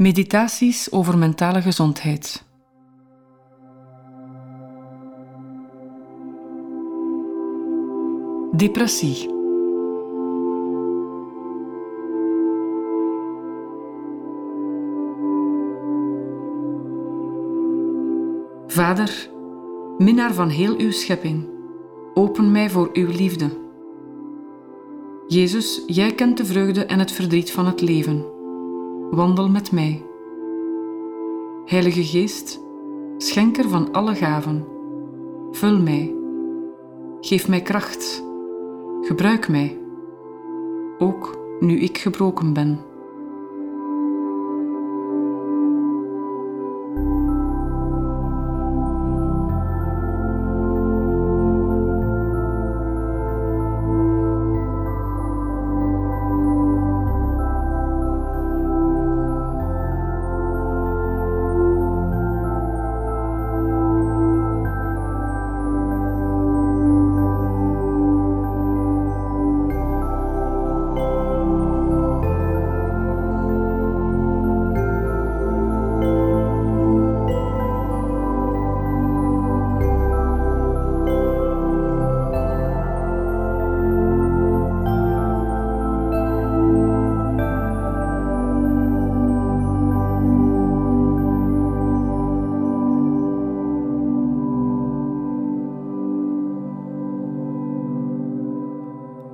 [0.00, 2.44] Meditaties over mentale gezondheid.
[8.56, 9.28] Depressie.
[18.66, 19.30] Vader,
[19.98, 21.48] minnaar van heel uw schepping,
[22.14, 23.50] open mij voor uw liefde.
[25.28, 28.39] Jezus, jij kent de vreugde en het verdriet van het leven.
[29.10, 30.06] Wandel met mij.
[31.64, 32.60] Heilige Geest,
[33.16, 34.66] schenker van alle gaven,
[35.50, 36.14] vul mij.
[37.20, 38.24] Geef mij kracht.
[39.00, 39.78] Gebruik mij.
[40.98, 42.89] Ook nu ik gebroken ben.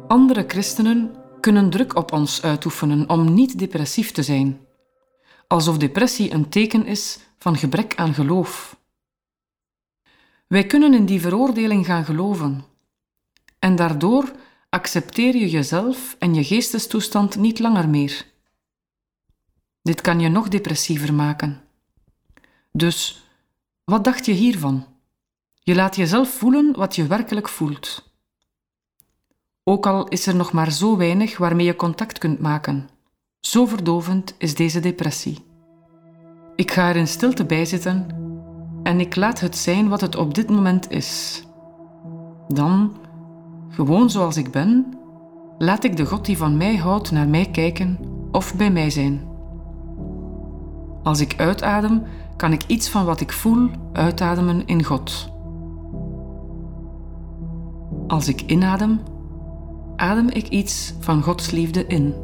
[0.08, 4.60] Andere christenen kunnen druk op ons uitoefenen om niet depressief te zijn,
[5.46, 8.80] alsof depressie een teken is van gebrek aan geloof.
[10.46, 12.64] Wij kunnen in die veroordeling gaan geloven,
[13.58, 14.32] en daardoor
[14.70, 18.26] accepteer je jezelf en je geestestoestand niet langer meer.
[19.82, 21.60] Dit kan je nog depressiever maken.
[22.72, 23.24] Dus
[23.84, 24.86] wat dacht je hiervan?
[25.54, 28.05] Je laat jezelf voelen wat je werkelijk voelt.
[29.68, 32.88] Ook al is er nog maar zo weinig waarmee je contact kunt maken.
[33.40, 35.44] Zo verdovend is deze depressie.
[36.54, 38.06] Ik ga er in stilte bij zitten
[38.82, 41.42] en ik laat het zijn wat het op dit moment is.
[42.48, 42.96] Dan,
[43.68, 44.98] gewoon zoals ik ben,
[45.58, 47.98] laat ik de God die van mij houdt naar mij kijken
[48.32, 49.28] of bij mij zijn.
[51.02, 52.02] Als ik uitadem,
[52.36, 55.32] kan ik iets van wat ik voel uitademen in God.
[58.06, 59.00] Als ik inadem,
[59.96, 62.14] adem ik iets van Gods liefde in.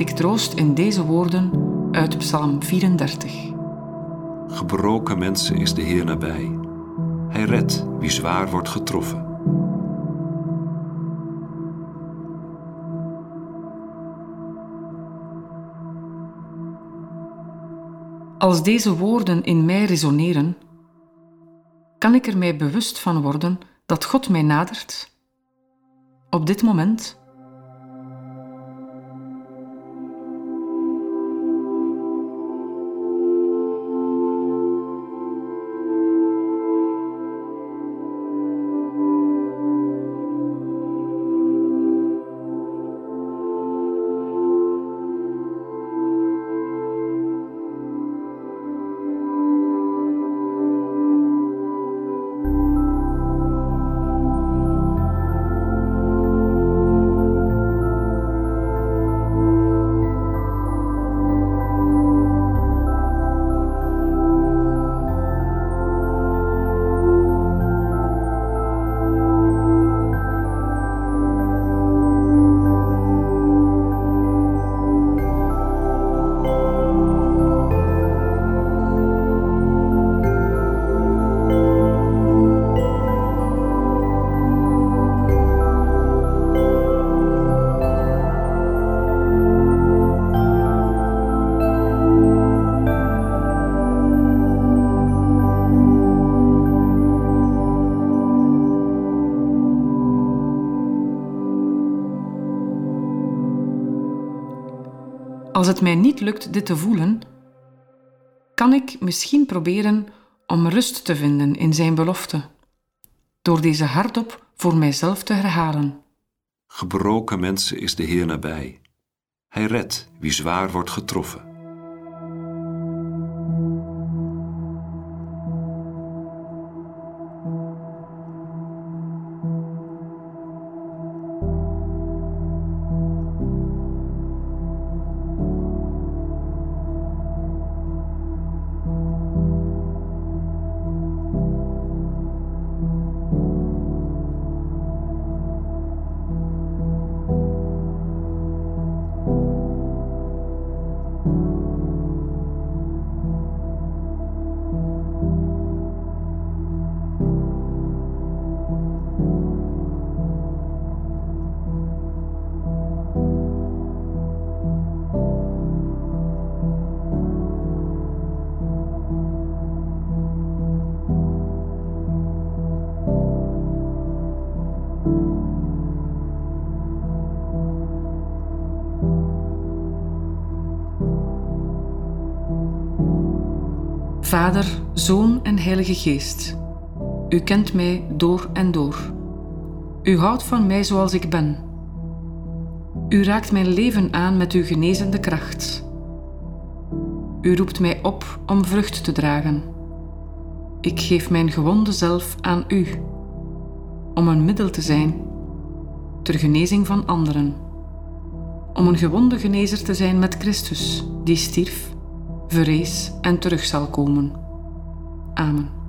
[0.00, 1.50] Vind ik troost in deze woorden
[1.90, 3.50] uit Psalm 34.
[4.48, 6.58] Gebroken mensen is de Heer nabij.
[7.28, 9.26] Hij redt wie zwaar wordt getroffen.
[18.38, 20.56] Als deze woorden in mij resoneren,
[21.98, 25.12] kan ik er mij bewust van worden dat God mij nadert.
[26.30, 27.19] Op dit moment
[105.52, 107.20] Als het mij niet lukt dit te voelen,
[108.54, 110.06] kan ik misschien proberen
[110.46, 112.42] om rust te vinden in zijn belofte,
[113.42, 116.02] door deze hardop voor mijzelf te herhalen.
[116.66, 118.80] Gebroken mensen is de Heer nabij.
[119.48, 121.49] Hij redt wie zwaar wordt getroffen.
[184.30, 186.56] Vader, Zoon en Heilige Geest,
[187.28, 189.12] U kent mij door en door.
[190.02, 191.58] U houdt van mij zoals ik ben.
[193.08, 195.84] U raakt mijn leven aan met uw genezende kracht.
[197.40, 199.62] U roept mij op om vrucht te dragen.
[200.80, 202.86] Ik geef mijn gewonde zelf aan U,
[204.14, 205.14] om een middel te zijn
[206.22, 207.54] ter genezing van anderen.
[208.74, 211.89] Om een gewonde genezer te zijn met Christus, die stierf
[212.50, 214.32] verrees en terug zal komen.
[215.34, 215.79] Amen.